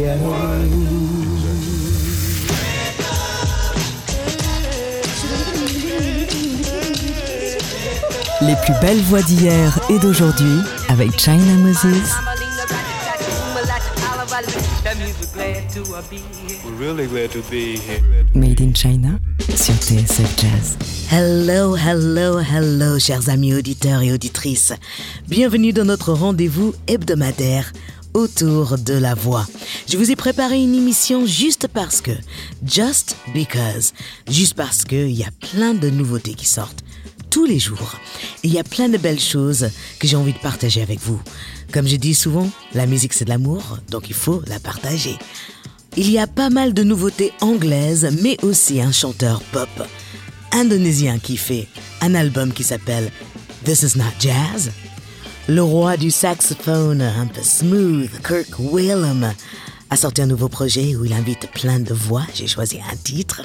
[0.00, 0.06] Les
[8.64, 12.14] plus belles voix d'hier et d'aujourd'hui avec China Moses.
[18.34, 19.08] Made in China
[19.54, 20.78] sur TSF Jazz.
[21.12, 24.72] Hello, hello, hello, chers amis auditeurs et auditrices.
[25.28, 27.72] Bienvenue dans notre rendez-vous hebdomadaire
[28.14, 29.46] autour de la voix.
[29.88, 32.12] Je vous ai préparé une émission juste parce que,
[32.66, 33.92] just because,
[34.28, 36.82] juste parce qu'il y a plein de nouveautés qui sortent
[37.30, 37.96] tous les jours.
[38.42, 41.20] Il y a plein de belles choses que j'ai envie de partager avec vous.
[41.72, 45.16] Comme je dis souvent, la musique c'est de l'amour, donc il faut la partager.
[45.96, 49.68] Il y a pas mal de nouveautés anglaises, mais aussi un chanteur pop
[50.52, 51.68] indonésien qui fait
[52.00, 53.10] un album qui s'appelle
[53.64, 54.70] This Is Not Jazz.
[55.48, 59.32] Le roi du saxophone un peu smooth, Kirk Whalum,
[59.90, 62.22] a sorti un nouveau projet où il invite plein de voix.
[62.34, 63.42] J'ai choisi un titre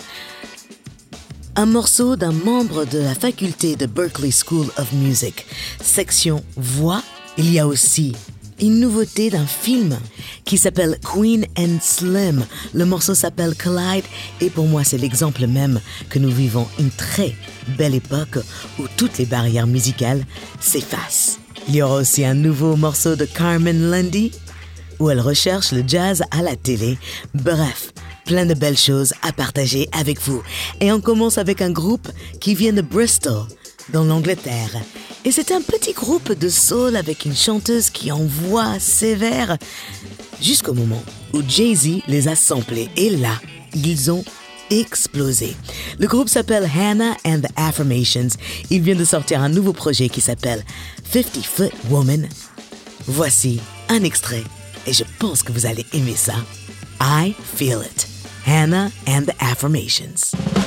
[1.58, 5.46] un morceau d'un membre de la faculté de Berklee School of Music,
[5.82, 7.02] section voix.
[7.38, 8.14] Il y a aussi
[8.60, 9.98] une nouveauté d'un film
[10.44, 12.46] qui s'appelle Queen and Slim.
[12.74, 14.04] Le morceau s'appelle Collide
[14.42, 15.80] et pour moi c'est l'exemple même
[16.10, 17.34] que nous vivons une très
[17.78, 18.38] belle époque
[18.80, 20.26] où toutes les barrières musicales
[20.60, 21.40] s'effacent.
[21.68, 24.32] Il y aura aussi un nouveau morceau de Carmen Lundy
[25.00, 26.98] où elle recherche le jazz à la télé.
[27.34, 27.92] Bref,
[28.26, 30.44] plein de belles choses à partager avec vous.
[30.80, 32.08] Et on commence avec un groupe
[32.40, 33.46] qui vient de Bristol,
[33.90, 34.72] dans l'Angleterre.
[35.26, 39.58] Et c'est un petit groupe de soul avec une chanteuse qui envoie sévère
[40.42, 42.90] jusqu'au moment où Jay-Z les a samplés.
[42.96, 43.42] Et là,
[43.74, 44.24] ils ont
[44.70, 45.56] explosé.
[46.00, 48.30] Le groupe s'appelle Hannah and the Affirmations.
[48.70, 50.64] Il vient de sortir un nouveau projet qui s'appelle
[51.12, 52.28] 50 Foot Woman.
[53.08, 54.44] Voici un extrait
[54.88, 56.36] et je pense que vous allez aimer ça.
[57.02, 58.08] I Feel It.
[58.46, 60.65] Hannah and the Affirmations.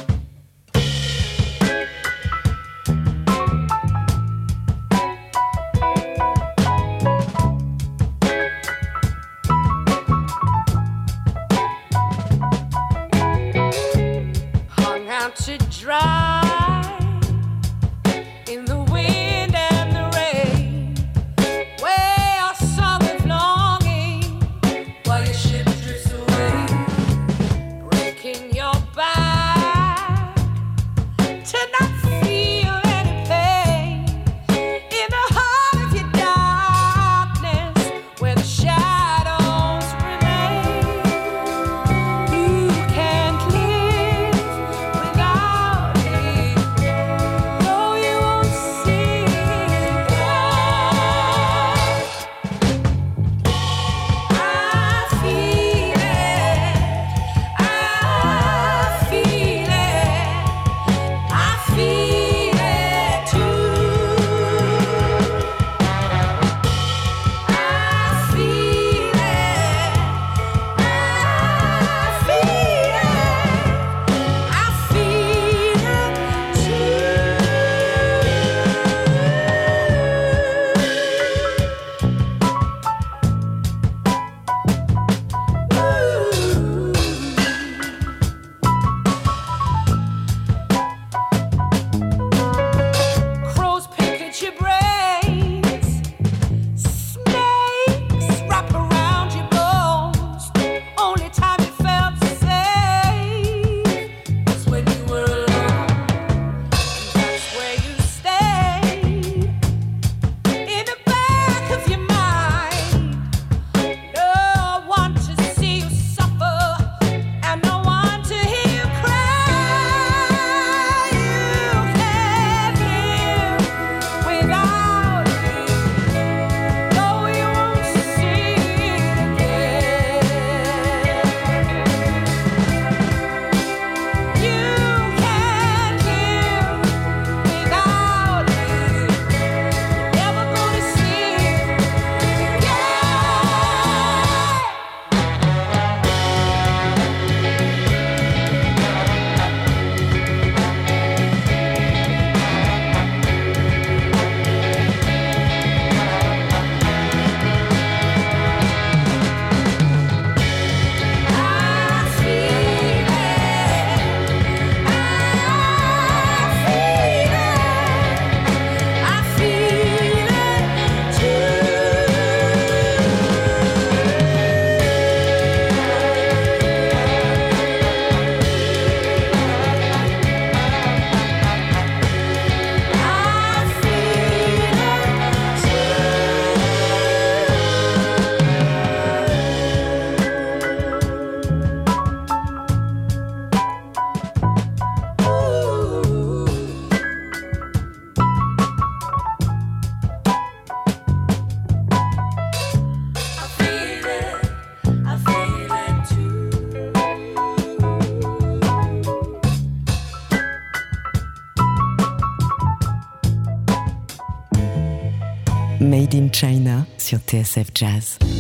[217.39, 218.38] TSF Jazz.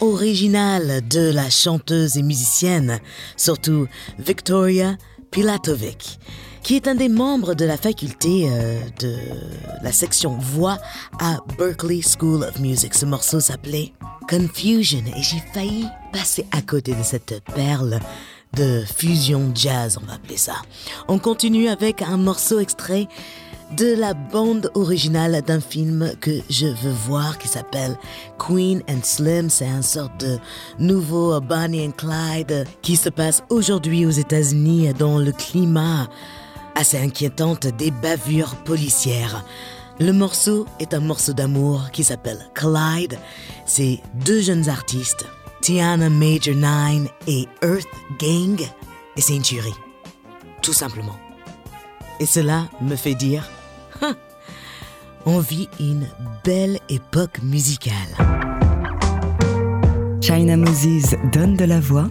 [0.00, 3.00] Originale de la chanteuse et musicienne,
[3.36, 3.86] surtout
[4.18, 4.96] Victoria
[5.30, 6.18] Pilatovic,
[6.62, 9.14] qui est un des membres de la faculté euh, de
[9.82, 10.78] la section voix
[11.20, 12.94] à Berklee School of Music.
[12.94, 13.92] Ce morceau s'appelait
[14.26, 18.00] Confusion et j'ai failli passer à côté de cette perle
[18.56, 20.54] de fusion jazz, on va appeler ça.
[21.08, 23.06] On continue avec un morceau extrait
[23.76, 27.96] de la bande originale d'un film que je veux voir qui s'appelle
[28.38, 29.48] Queen and Slim.
[29.48, 30.38] C'est un sorte de
[30.78, 36.08] nouveau Bonnie and Clyde qui se passe aujourd'hui aux États-Unis dans le climat
[36.74, 39.44] assez inquiétant des bavures policières.
[40.00, 43.18] Le morceau est un morceau d'amour qui s'appelle Clyde.
[43.66, 45.24] C'est deux jeunes artistes,
[45.60, 47.86] Tiana Major 9 et Earth
[48.18, 48.60] Gang,
[49.16, 49.74] et c'est une tuerie.
[50.62, 51.16] Tout simplement.
[52.20, 53.48] Et cela me fait dire
[55.26, 56.08] on vit une
[56.44, 57.94] belle époque musicale.
[60.20, 62.08] China Moses donne de la voix.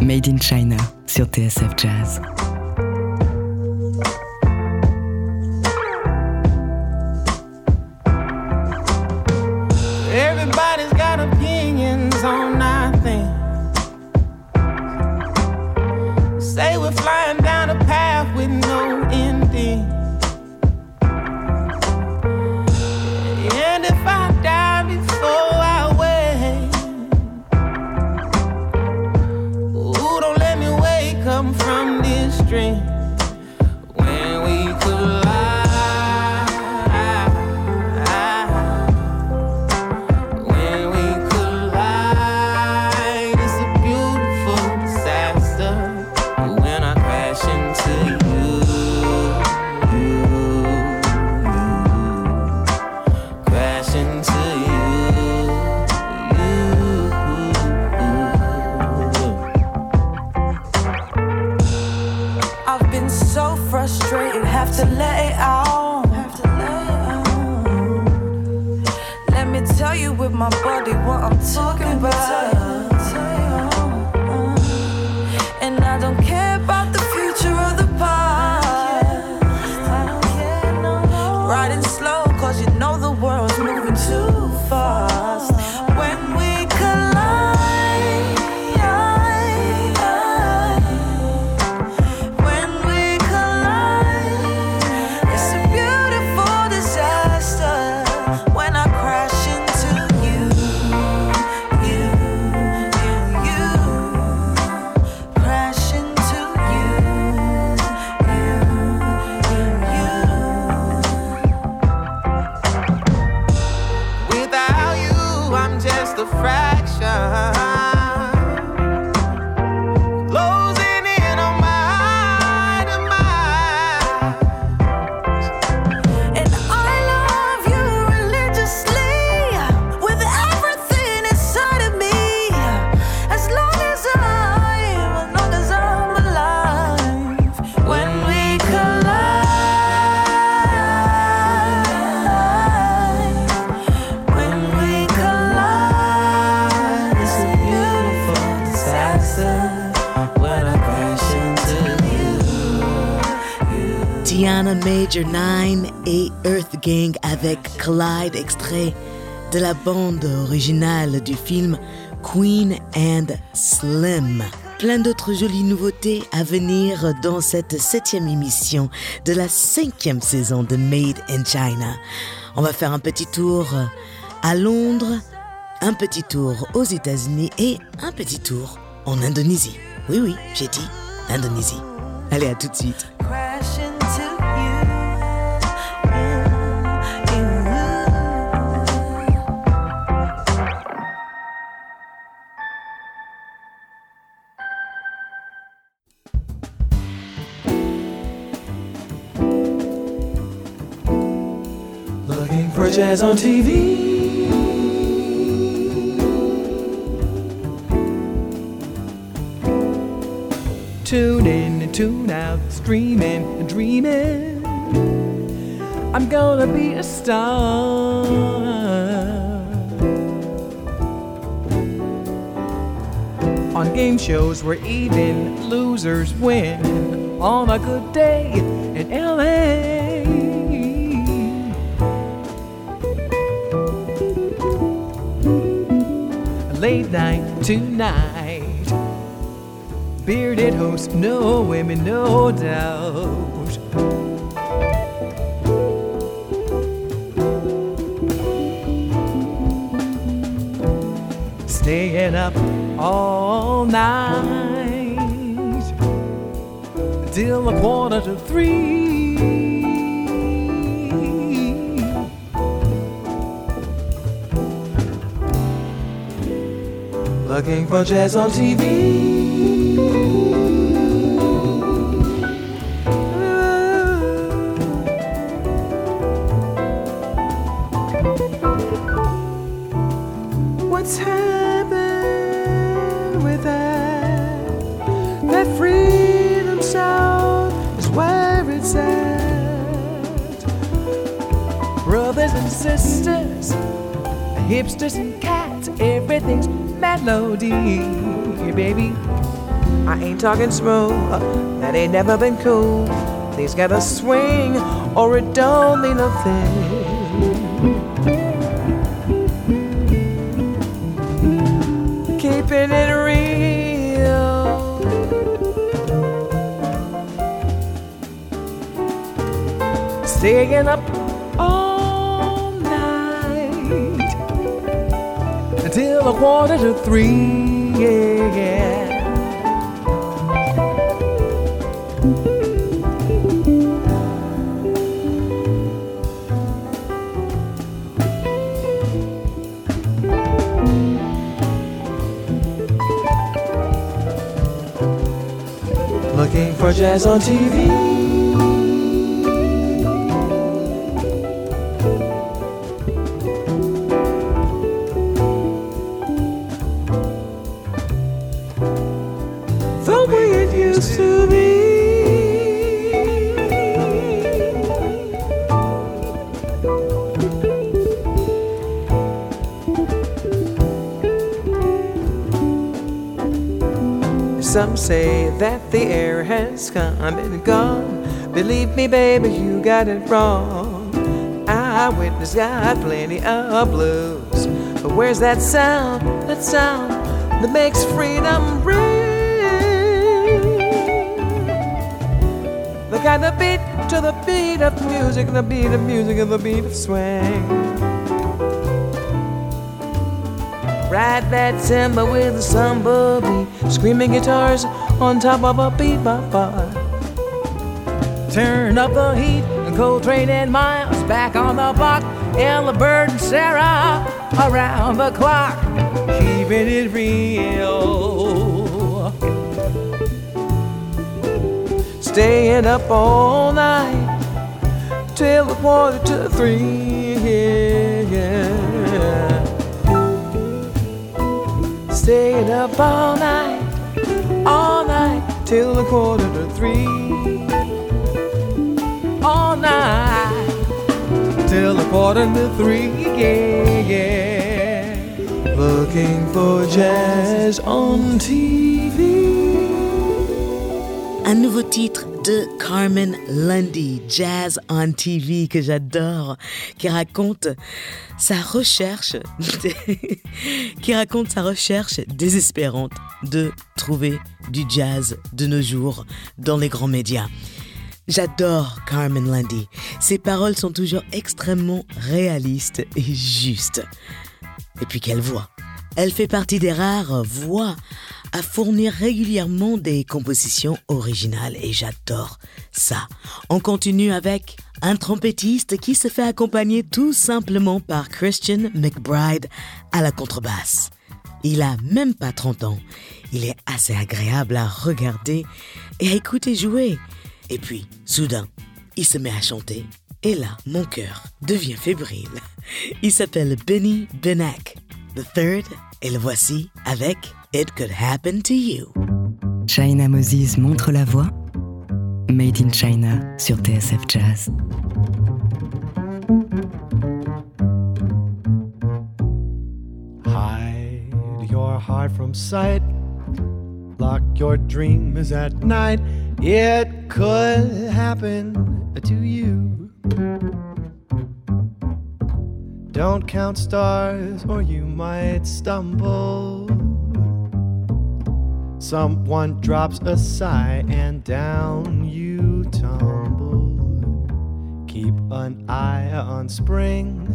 [0.00, 2.20] Made in China sur TSF Jazz.
[10.12, 13.28] Everybody's got opinions on nothing.
[16.40, 17.41] Say we're flying
[154.74, 158.94] Major 9 et Earth Gang avec Clyde, extrait
[159.52, 161.78] de la bande originale du film
[162.22, 164.42] Queen and Slim.
[164.78, 168.88] Plein d'autres jolies nouveautés à venir dans cette septième émission
[169.24, 171.94] de la cinquième saison de Made in China.
[172.56, 173.68] On va faire un petit tour
[174.42, 175.18] à Londres,
[175.82, 179.76] un petit tour aux États-Unis et un petit tour en Indonésie.
[180.08, 180.88] Oui, oui, j'ai dit
[181.28, 181.80] Indonésie.
[182.30, 183.06] Allez, à tout de suite.
[202.92, 204.12] Jazz on TV.
[211.02, 214.66] Tune in and tune out, streaming and dreaming.
[216.14, 218.26] I'm gonna be a star.
[223.74, 227.40] On game shows where even losers win.
[227.40, 230.01] On a good day in LA.
[236.82, 238.92] Late night tonight.
[240.26, 243.70] Bearded host, no women, no doubt.
[251.68, 252.56] Staying up
[252.98, 255.14] all night
[257.32, 259.11] till a quarter to three.
[267.52, 269.98] Looking for jazz on TV.
[280.88, 281.92] What's happened
[283.44, 284.66] with that?
[285.50, 290.64] That freedom sound is where it's at.
[292.04, 293.72] Brothers and sisters,
[294.70, 297.70] hipsters and cats, everything's melody,
[298.72, 299.12] baby.
[300.06, 301.10] I ain't talking smooth,
[301.80, 303.06] that ain't never been cool.
[303.56, 304.76] These got a swing
[305.16, 306.68] or it don't mean nothing.
[312.38, 313.42] Keeping it real.
[320.24, 321.11] Staying up
[326.22, 327.92] until a quarter to three.
[327.98, 329.08] Yeah, yeah.
[346.36, 348.21] Looking for jazz on TV.
[375.02, 378.22] Say that the air has come and gone.
[378.52, 381.12] Believe me, baby, you got it wrong.
[381.68, 384.68] Eyewitness got plenty of blues.
[385.02, 388.98] But where's that sound, that sound that makes freedom ring?
[393.10, 396.58] The kind of beat to the beat of music, the beat of music, and the
[396.58, 397.68] beat of swing.
[401.10, 404.84] Ride that samba with a samba beat, screaming guitars
[405.20, 406.92] on top of a bebop bar.
[408.50, 412.22] Turn up the heat, and Coltrane and Miles back on the block,
[412.56, 414.26] Ella Bird and Sarah
[414.60, 415.78] around the clock,
[416.38, 418.02] keeping it real.
[422.20, 424.38] Staying up all night
[425.34, 427.01] till a quarter to three.
[432.32, 433.82] Staying up all night,
[434.64, 437.06] all night till a quarter to three.
[439.42, 443.10] All night till a quarter to three.
[443.36, 445.74] Yeah, yeah.
[445.76, 449.18] Looking for jazz on TV.
[451.44, 456.56] Un nouveau titre de Carmen Lundy, Jazz on TV, que j'adore,
[456.98, 457.68] qui raconte
[458.38, 459.36] sa recherche,
[461.02, 463.12] qui raconte sa recherche désespérante
[463.44, 464.38] de trouver
[464.70, 466.26] du jazz de nos jours
[466.58, 467.46] dans les grands médias.
[468.26, 469.88] J'adore Carmen Lundy.
[470.20, 474.02] Ses paroles sont toujours extrêmement réalistes et justes.
[475.00, 475.68] Et puis quelle voix
[476.16, 477.96] Elle fait partie des rares voix
[478.52, 482.58] à fournir régulièrement des compositions originales et j'adore
[482.92, 483.28] ça.
[483.70, 489.68] On continue avec un trompettiste qui se fait accompagner tout simplement par Christian McBride
[490.12, 491.10] à la contrebasse.
[491.64, 492.98] Il a même pas 30 ans.
[493.52, 495.64] Il est assez agréable à regarder
[496.20, 497.18] et à écouter jouer.
[497.70, 498.66] Et puis, soudain,
[499.16, 500.04] il se met à chanter.
[500.42, 502.48] Et là, mon cœur devient fébrile.
[503.22, 504.96] Il s'appelle Benny Benek,
[505.34, 505.84] the third,
[506.22, 507.36] et le voici avec
[507.72, 509.12] It Could Happen to You.
[509.86, 511.50] China Moses montre la voie.
[512.48, 514.70] Made in China sur TSF Jazz.
[520.44, 523.02] Hide your heart from sight.
[524.18, 526.20] Lock your dreams at night.
[526.60, 528.74] It could happen
[529.24, 530.10] to you.
[533.12, 536.88] Don't count stars or you might stumble.
[538.98, 543.98] Someone drops a sigh and down you tumble.
[545.06, 547.46] Keep an eye on spring.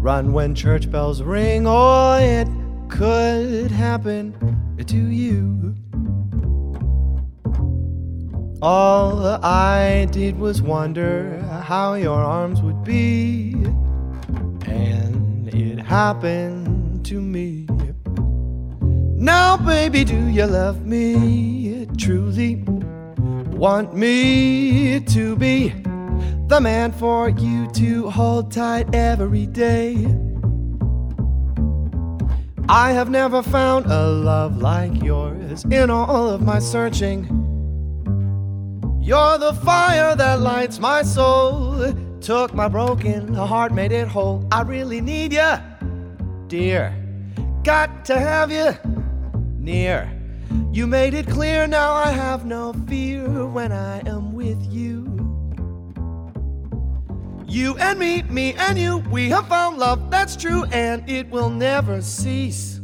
[0.00, 2.46] Run when church bells ring, or it
[2.88, 4.32] could happen
[4.86, 5.74] to you.
[8.62, 13.51] All I did was wonder how your arms would be,
[15.92, 17.66] happened to me.
[19.18, 22.64] Now, baby, do you love me truly?
[23.64, 25.68] Want me to be
[26.46, 30.06] the man for you to hold tight every day?
[32.70, 37.20] I have never found a love like yours in all of my searching.
[39.02, 41.92] You're the fire that lights my soul.
[42.22, 44.48] Took my broken heart, made it whole.
[44.50, 45.52] I really need you,
[46.52, 46.94] dear.
[47.64, 48.76] Got to have you
[49.58, 50.12] near.
[50.70, 55.06] You made it clear now I have no fear when I am with you.
[57.48, 61.48] You and me, me and you, we have found love that's true and it will
[61.48, 62.82] never cease.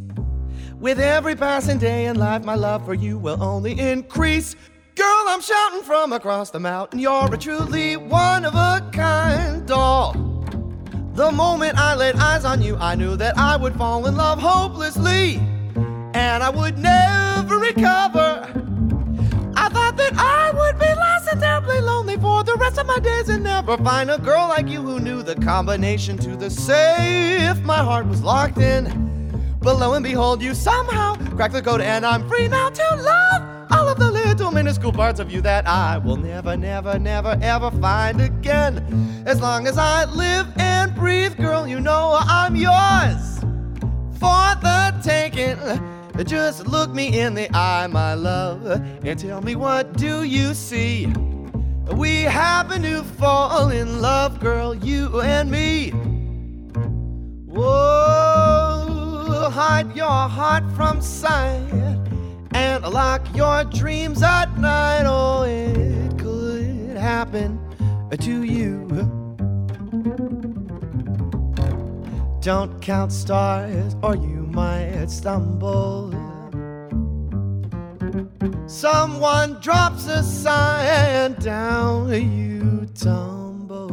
[0.80, 4.56] With every passing day in life, my love for you will only increase.
[4.94, 7.00] Girl, I'm shouting from across the mountain.
[7.00, 10.37] You're a truly one of a kind doll.
[11.18, 14.38] The moment I laid eyes on you, I knew that I would fall in love
[14.38, 15.38] hopelessly
[16.14, 18.46] and I would never recover.
[19.56, 23.00] I thought that I would be lost and terribly lonely for the rest of my
[23.00, 27.50] days and never find a girl like you who knew the combination to the safe.
[27.50, 29.08] If my heart was locked in.
[29.60, 33.58] But lo and behold, you somehow cracked the code, and I'm free now to love
[33.72, 37.72] all of the little minuscule parts of you that I will never, never, never, ever
[37.72, 39.24] find again.
[39.26, 43.38] As long as I live and breathe, girl, you know I'm yours
[44.18, 45.56] for the taking.
[46.26, 51.06] Just look me in the eye, my love, and tell me what do you see?
[51.92, 55.90] We happen to fall in love, girl, you and me.
[57.46, 57.70] Whoa,
[59.52, 61.62] hide your heart from sight
[62.52, 65.04] and lock your dreams at night.
[65.06, 67.60] Oh, it could happen
[68.18, 69.27] to you.
[72.40, 76.14] Don't count stars or you might stumble.
[78.66, 83.88] Someone drops a sign down you tumble.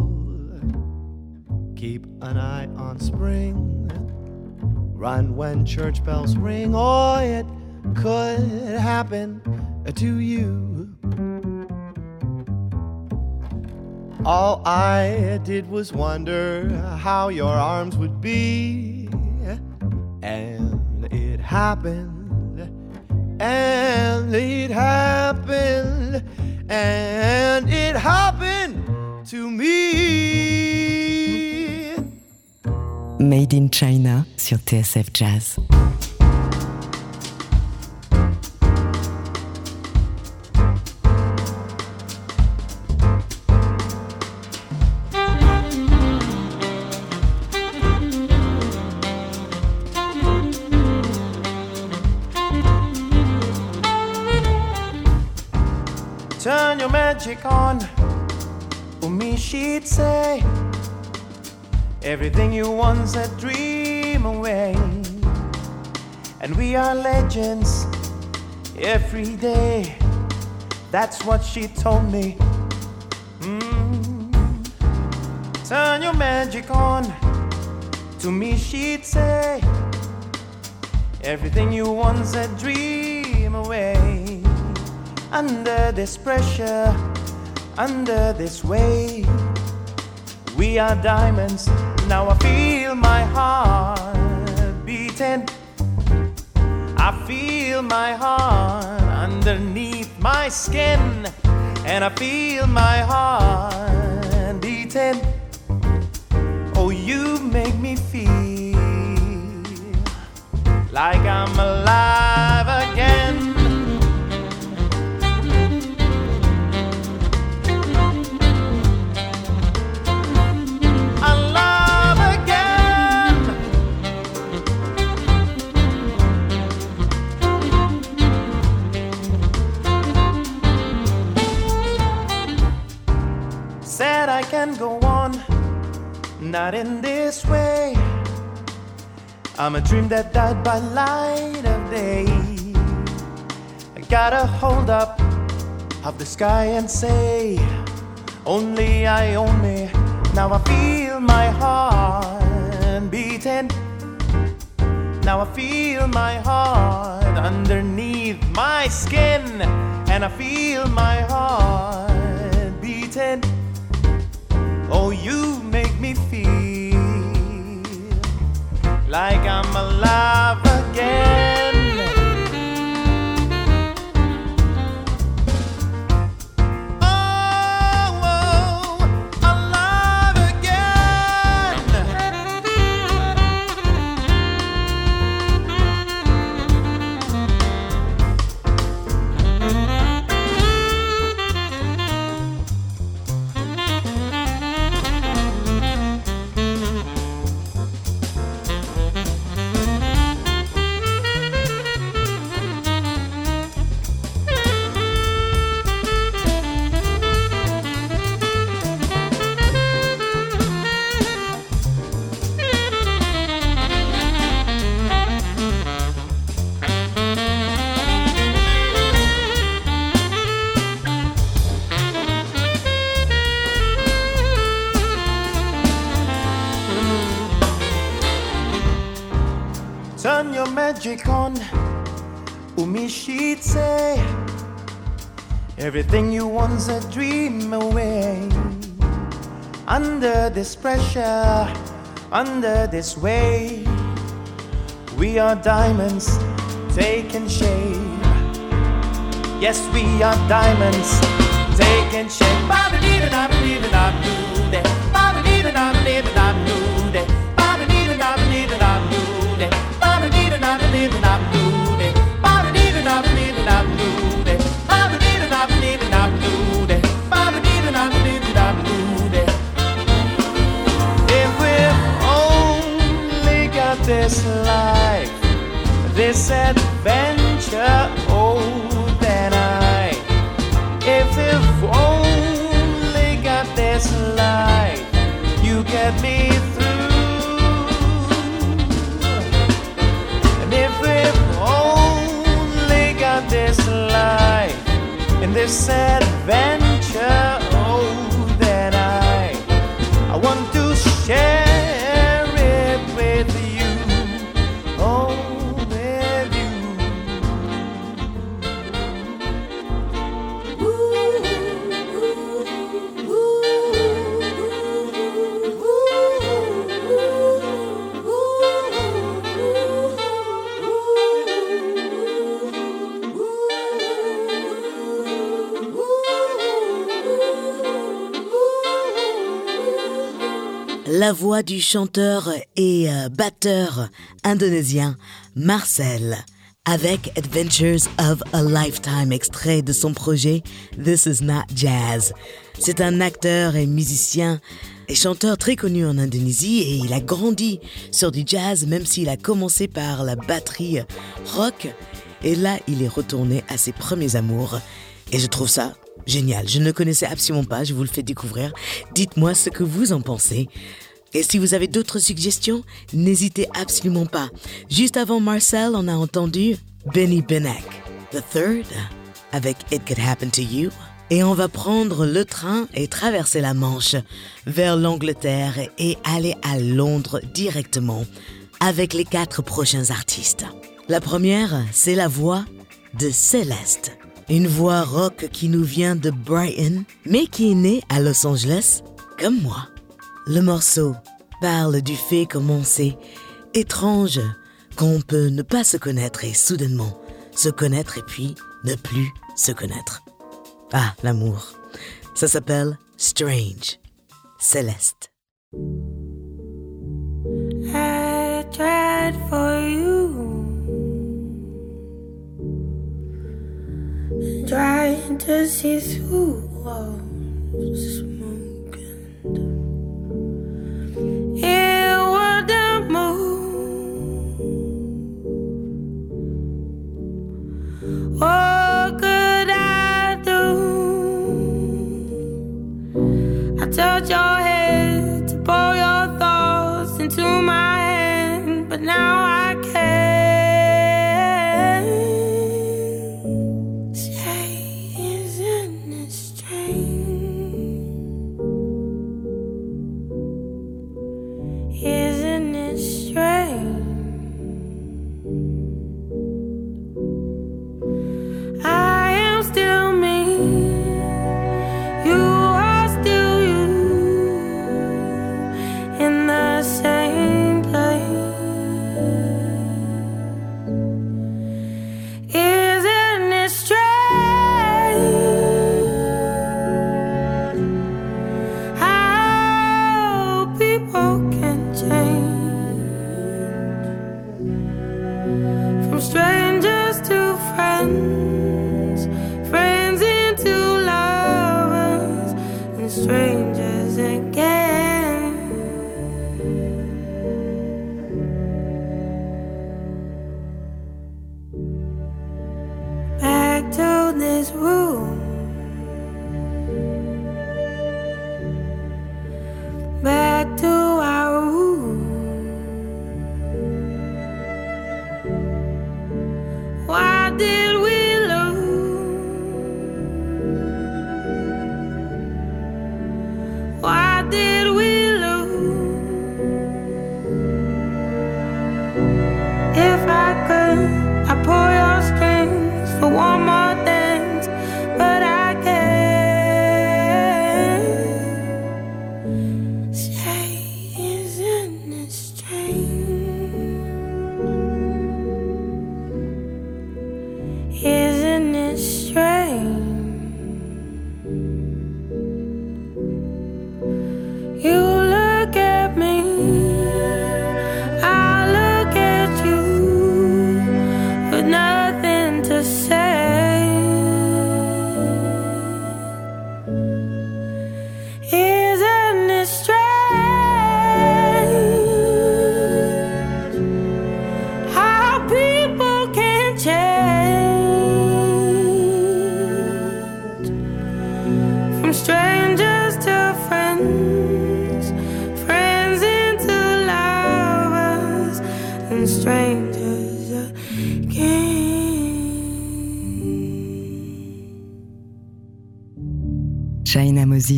[1.76, 3.72] Keep an eye on spring.
[4.94, 7.46] Run when church bells ring, or it
[7.96, 8.40] could
[8.80, 9.42] happen
[9.94, 10.95] to you.
[14.26, 16.68] All I did was wonder
[17.00, 19.08] how your arms would be,
[20.24, 22.60] and it happened,
[23.40, 26.24] and it happened,
[26.70, 28.84] and it happened
[29.28, 29.66] to me.
[33.20, 35.60] Made in China sur TSF Jazz.
[57.26, 57.80] Magic on.
[59.02, 60.44] For me, she'd say,
[62.04, 64.76] Everything you want, said dream away.
[66.42, 67.88] And we are legends
[68.78, 69.96] every day.
[70.92, 72.38] That's what she told me.
[73.40, 74.70] Mm.
[75.68, 77.06] Turn your magic on.
[78.20, 79.64] To me, she'd say,
[81.24, 84.44] Everything you want, said dream away.
[85.32, 86.96] Under this pressure,
[87.78, 89.26] under this weight,
[90.58, 91.68] we are diamonds.
[92.08, 95.48] Now I feel my heart beating.
[96.98, 101.28] I feel my heart underneath my skin,
[101.86, 105.20] and I feel my heart beating.
[106.76, 108.80] Oh, you make me feel
[110.92, 112.25] like I'm alive
[134.78, 135.42] go on,
[136.42, 137.96] not in this way.
[139.58, 142.26] I'm a dream that died by light of day.
[143.96, 145.20] I gotta hold up
[146.04, 147.58] of the sky and say,
[148.46, 149.90] Only I own me.
[150.34, 153.70] Now I feel my heart beating.
[155.24, 159.62] Now I feel my heart underneath my skin,
[160.12, 163.42] and I feel my heart beating.
[164.92, 166.46] Oh, you make me feel
[169.10, 170.60] like I'm alive
[170.92, 171.55] again.
[232.96, 234.16] Umishitse.
[235.78, 238.48] Everything you want's a dream away.
[239.86, 241.68] Under this pressure,
[242.32, 243.86] under this weight,
[245.18, 246.40] we are diamonds
[246.96, 248.00] taking shape.
[249.60, 251.20] Yes, we are diamonds
[251.76, 252.48] taking shape.
[252.70, 253.92] Ba-ba-dee-da-da-ba-dee-da-da-boo-dee.
[253.92, 254.55] Ba-ba-dee-da-da-ba-dee-da-da-boo-dee.
[276.70, 280.10] Adventure, oh, then I.
[281.20, 281.32] If
[281.84, 284.06] only got this
[285.62, 287.06] you get me through.
[290.62, 290.94] And if
[291.60, 293.78] only got this
[295.44, 298.56] and this adventure, oh,
[298.94, 299.56] I,
[300.34, 301.55] I want to share
[331.26, 334.10] La voix du chanteur et euh, batteur
[334.44, 335.18] indonésien
[335.56, 336.38] Marcel
[336.86, 340.62] avec Adventures of a Lifetime, extrait de son projet
[341.04, 342.32] This Is Not Jazz.
[342.78, 344.62] C'est un acteur et musicien
[345.08, 347.80] et chanteur très connu en Indonésie et il a grandi
[348.12, 351.00] sur du jazz même s'il a commencé par la batterie
[351.56, 351.88] rock
[352.44, 354.80] et là il est retourné à ses premiers amours
[355.32, 355.96] et je trouve ça
[356.28, 356.68] génial.
[356.68, 358.74] Je ne connaissais absolument pas, je vous le fais découvrir.
[359.14, 360.68] Dites-moi ce que vous en pensez.
[361.36, 364.50] Et si vous avez d'autres suggestions, n'hésitez absolument pas.
[364.90, 366.78] Juste avant Marcel, on a entendu
[367.14, 367.84] Benny Benek,
[368.32, 368.86] The Third,
[369.52, 370.92] avec It Could Happen to You.
[371.30, 374.16] Et on va prendre le train et traverser la Manche
[374.66, 378.26] vers l'Angleterre et aller à Londres directement
[378.80, 380.66] avec les quatre prochains artistes.
[381.10, 382.64] La première, c'est la voix
[383.20, 384.18] de Céleste.
[384.48, 389.02] Une voix rock qui nous vient de Brighton, mais qui est née à Los Angeles,
[389.38, 389.90] comme moi.
[390.48, 391.16] Le morceau
[391.62, 393.18] parle du fait comment c'est
[393.74, 394.40] étrange
[394.96, 397.20] qu'on peut ne pas se connaître et soudainement
[397.56, 400.24] se connaître et puis ne plus se connaître.
[400.94, 401.74] Ah, l'amour.
[402.36, 404.00] Ça s'appelle Strange.
[404.60, 405.32] Céleste.
[423.10, 423.56] Move.
[428.40, 430.62] What could I do?
[433.82, 434.65] I touch your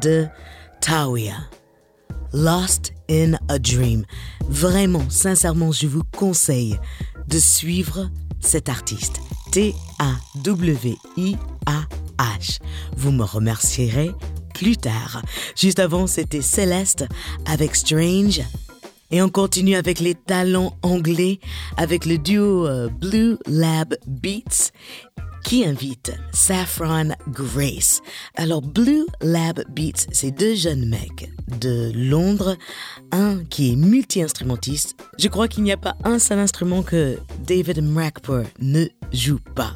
[0.00, 0.26] de
[0.80, 1.36] Tawia.
[2.32, 4.04] Lost in a Dream.
[4.48, 6.78] Vraiment, sincèrement, je vous conseille
[7.26, 8.10] de suivre
[8.40, 9.20] cet artiste.
[9.52, 9.78] T-A-W-I-A-H.
[12.96, 14.12] Vous me remercierez
[14.54, 15.22] plus tard.
[15.56, 17.06] Juste avant, c'était Céleste
[17.46, 18.42] avec Strange.
[19.10, 21.40] Et on continue avec les talents anglais,
[21.78, 24.70] avec le duo euh, Blue Lab Beats
[25.44, 26.12] qui invite?
[26.32, 28.00] Saffron Grace.
[28.34, 31.30] Alors Blue Lab Beats, c'est deux jeunes mecs
[31.60, 32.56] de Londres,
[33.12, 34.96] un qui est multi-instrumentiste.
[35.18, 39.74] Je crois qu'il n'y a pas un seul instrument que David Mrakpur ne joue pas.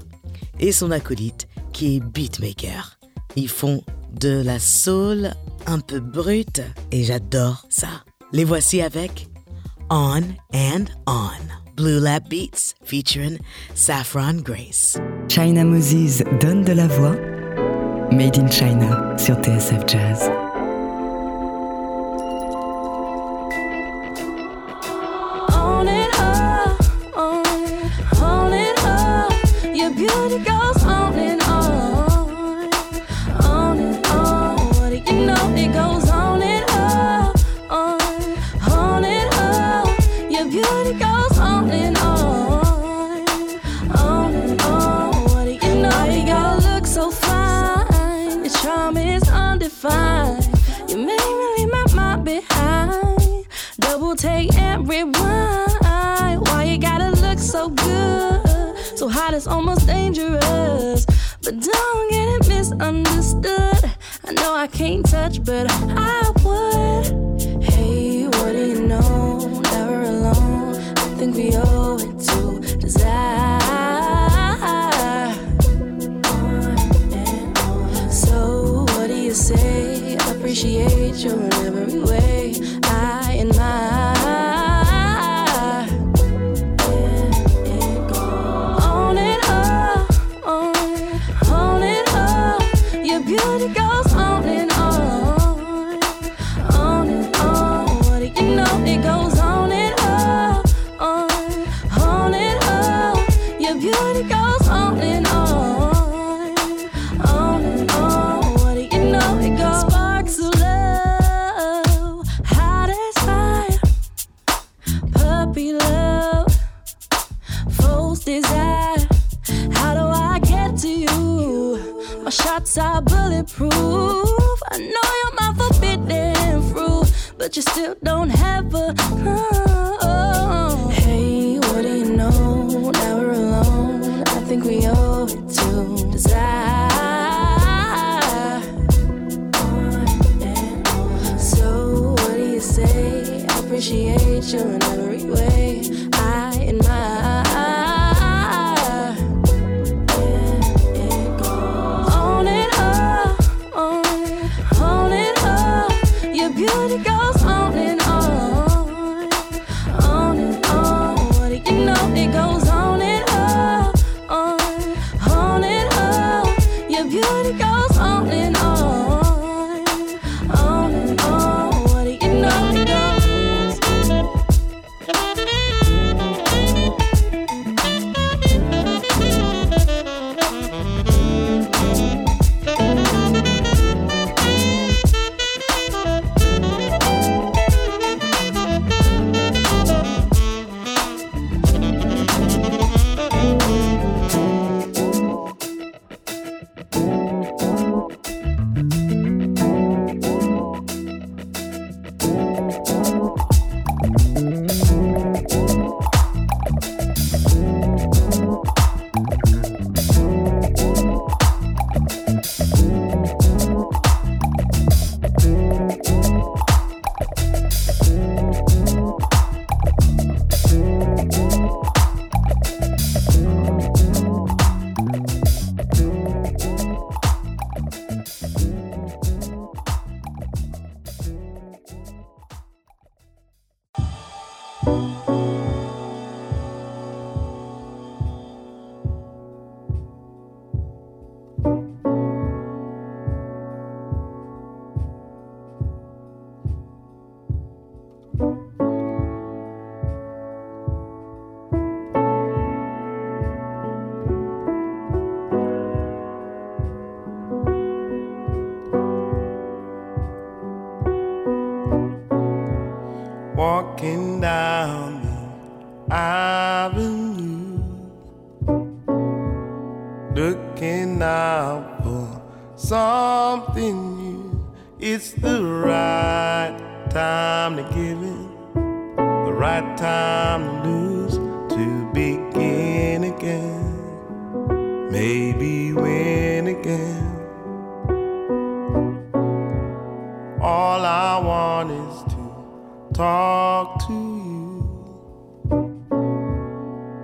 [0.60, 2.98] Et son acolyte qui est beatmaker.
[3.36, 3.82] Ils font
[4.20, 5.32] de la soul
[5.66, 8.04] un peu brute et j'adore ça.
[8.32, 9.28] Les voici avec
[9.90, 10.22] On
[10.54, 11.61] and On.
[11.74, 13.40] Blue Lab Beats featuring
[13.74, 14.98] Saffron Grace.
[15.28, 17.16] China Moses donne de la voix.
[18.10, 20.28] Made in China sur TSF Jazz.
[25.54, 26.76] On and on,
[27.14, 27.42] on,
[28.22, 29.74] on and on.
[29.74, 30.81] Your beauty goes
[59.32, 61.06] Hot it's almost dangerous.
[61.42, 63.90] But don't get it misunderstood.
[64.24, 67.62] I know I can't touch, but I would.
[67.62, 69.38] Hey, what do you know?
[69.72, 70.74] Never alone.
[70.74, 73.58] I think we owe it to desire.
[78.10, 80.18] So what do you say?
[80.18, 82.41] I appreciate you in every way.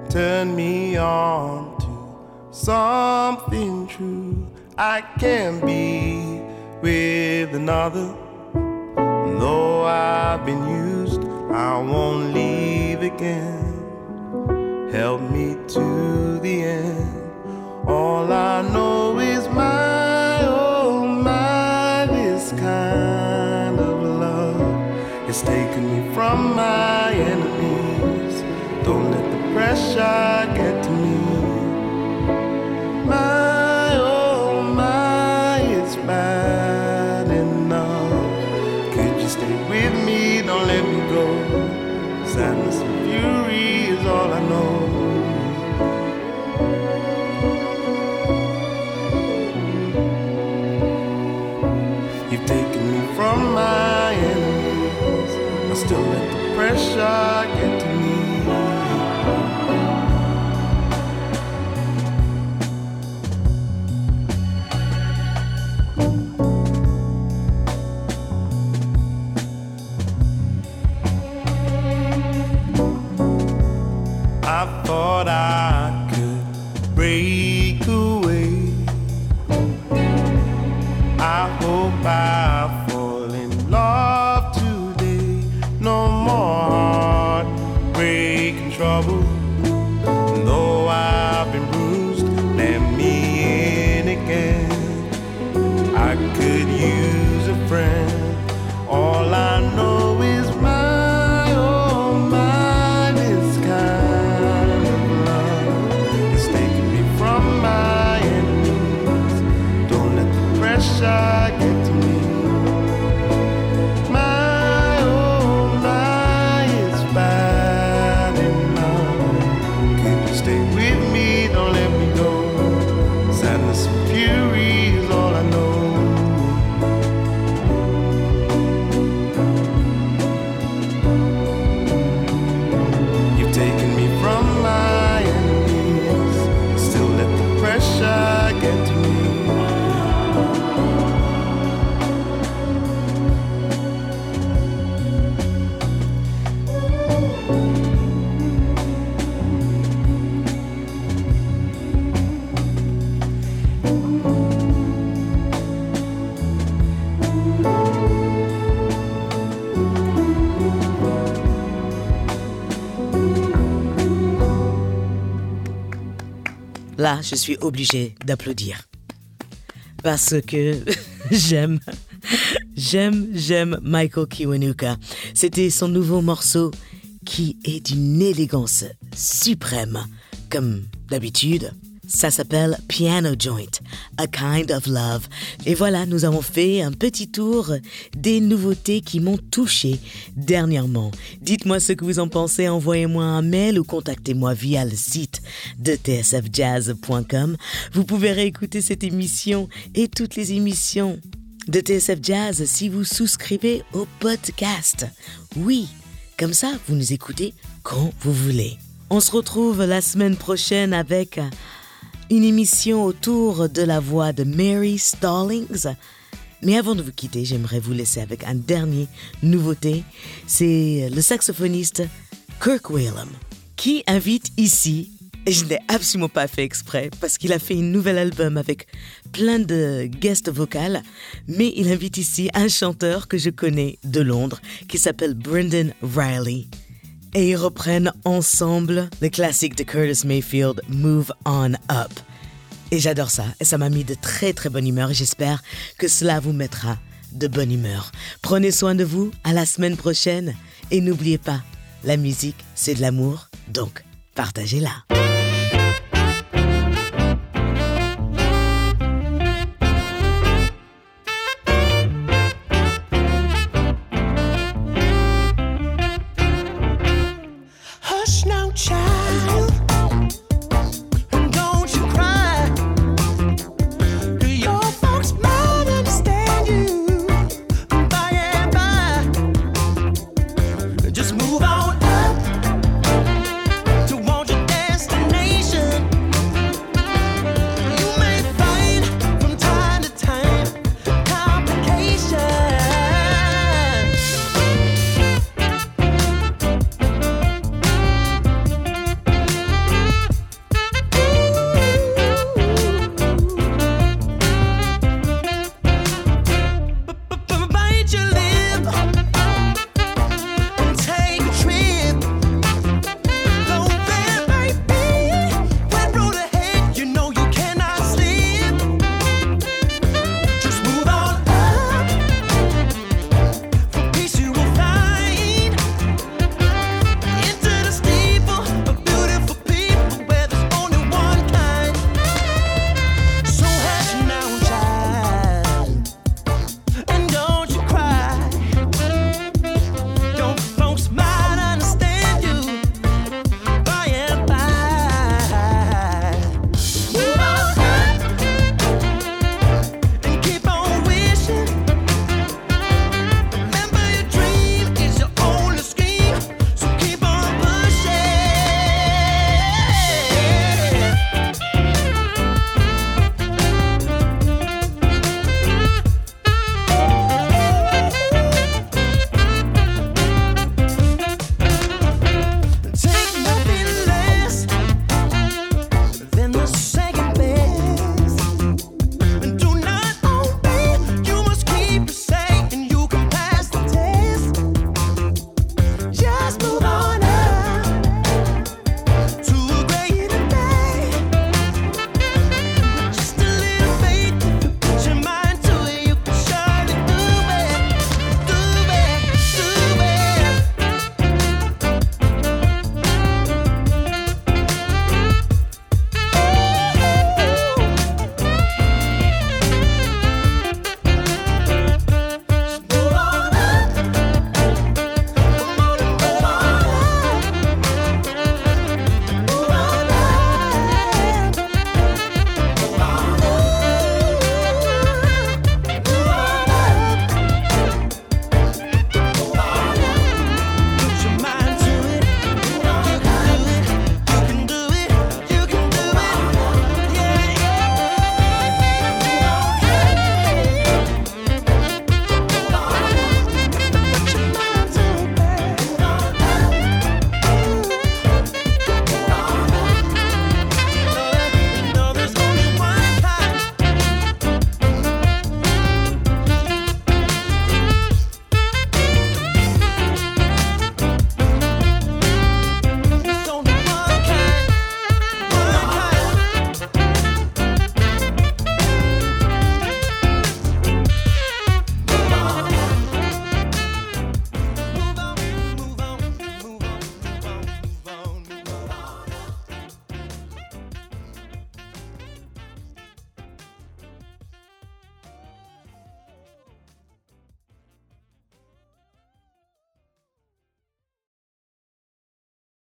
[0.09, 4.47] Turn me on to something true.
[4.79, 6.41] I can be
[6.81, 8.15] with another.
[8.55, 13.69] Though I've been used, I won't leave again.
[14.91, 17.31] Help me to the end.
[17.87, 19.28] All I know is
[29.99, 31.19] pressure get to me.
[33.05, 38.95] My, oh my, it's bad enough.
[38.95, 40.43] Could you stay with me?
[40.43, 41.27] Don't let me go.
[42.27, 44.75] Sadness and fury is all I know.
[52.31, 55.33] You've taken me from my enemies.
[55.73, 57.58] I still let the pressure
[167.23, 168.83] Je suis obligée d'applaudir.
[170.03, 170.77] Parce que
[171.31, 171.81] j'aime,
[172.77, 174.97] j'aime, j'aime Michael Kiwanuka.
[175.35, 176.71] C'était son nouveau morceau
[177.25, 178.85] qui est d'une élégance
[179.15, 180.05] suprême.
[180.51, 181.73] Comme d'habitude,
[182.09, 183.81] ça s'appelle Piano Joint,
[184.17, 185.29] A Kind of Love.
[185.67, 187.73] Et voilà, nous avons fait un petit tour
[188.17, 190.01] des nouveautés qui m'ont touché
[190.37, 191.11] dernièrement.
[191.43, 195.43] Dites-moi ce que vous en pensez, envoyez-moi un mail ou contactez-moi via le site
[195.79, 197.57] de tsfjazz.com.
[197.93, 201.21] Vous pouvez réécouter cette émission et toutes les émissions
[201.69, 205.07] de TSF Jazz si vous souscrivez au podcast.
[205.57, 205.89] Oui,
[206.39, 207.53] comme ça, vous nous écoutez
[207.83, 208.79] quand vous voulez.
[209.11, 211.41] On se retrouve la semaine prochaine avec
[212.31, 215.87] une émission autour de la voix de Mary Stallings.
[216.63, 219.07] Mais avant de vous quitter, j'aimerais vous laisser avec un dernier
[219.43, 220.05] nouveauté.
[220.47, 222.03] C'est le saxophoniste
[222.63, 223.29] Kirk Whalum
[223.77, 225.13] qui invite ici,
[225.47, 228.89] et je n'ai absolument pas fait exprès, parce qu'il a fait une nouvel album avec
[229.33, 231.03] plein de guests vocales,
[231.47, 236.67] mais il invite ici un chanteur que je connais de Londres qui s'appelle Brendan Riley.
[237.35, 242.13] Et ils reprennent ensemble le classique de Curtis Mayfield, Move On Up.
[242.91, 245.63] Et j'adore ça, et ça m'a mis de très très bonne humeur, et j'espère
[245.99, 246.97] que cela vous mettra
[247.33, 248.13] de bonne humeur.
[248.41, 250.55] Prenez soin de vous, à la semaine prochaine,
[250.91, 251.61] et n'oubliez pas,
[252.05, 254.05] la musique, c'est de l'amour, donc
[254.35, 255.28] partagez-la.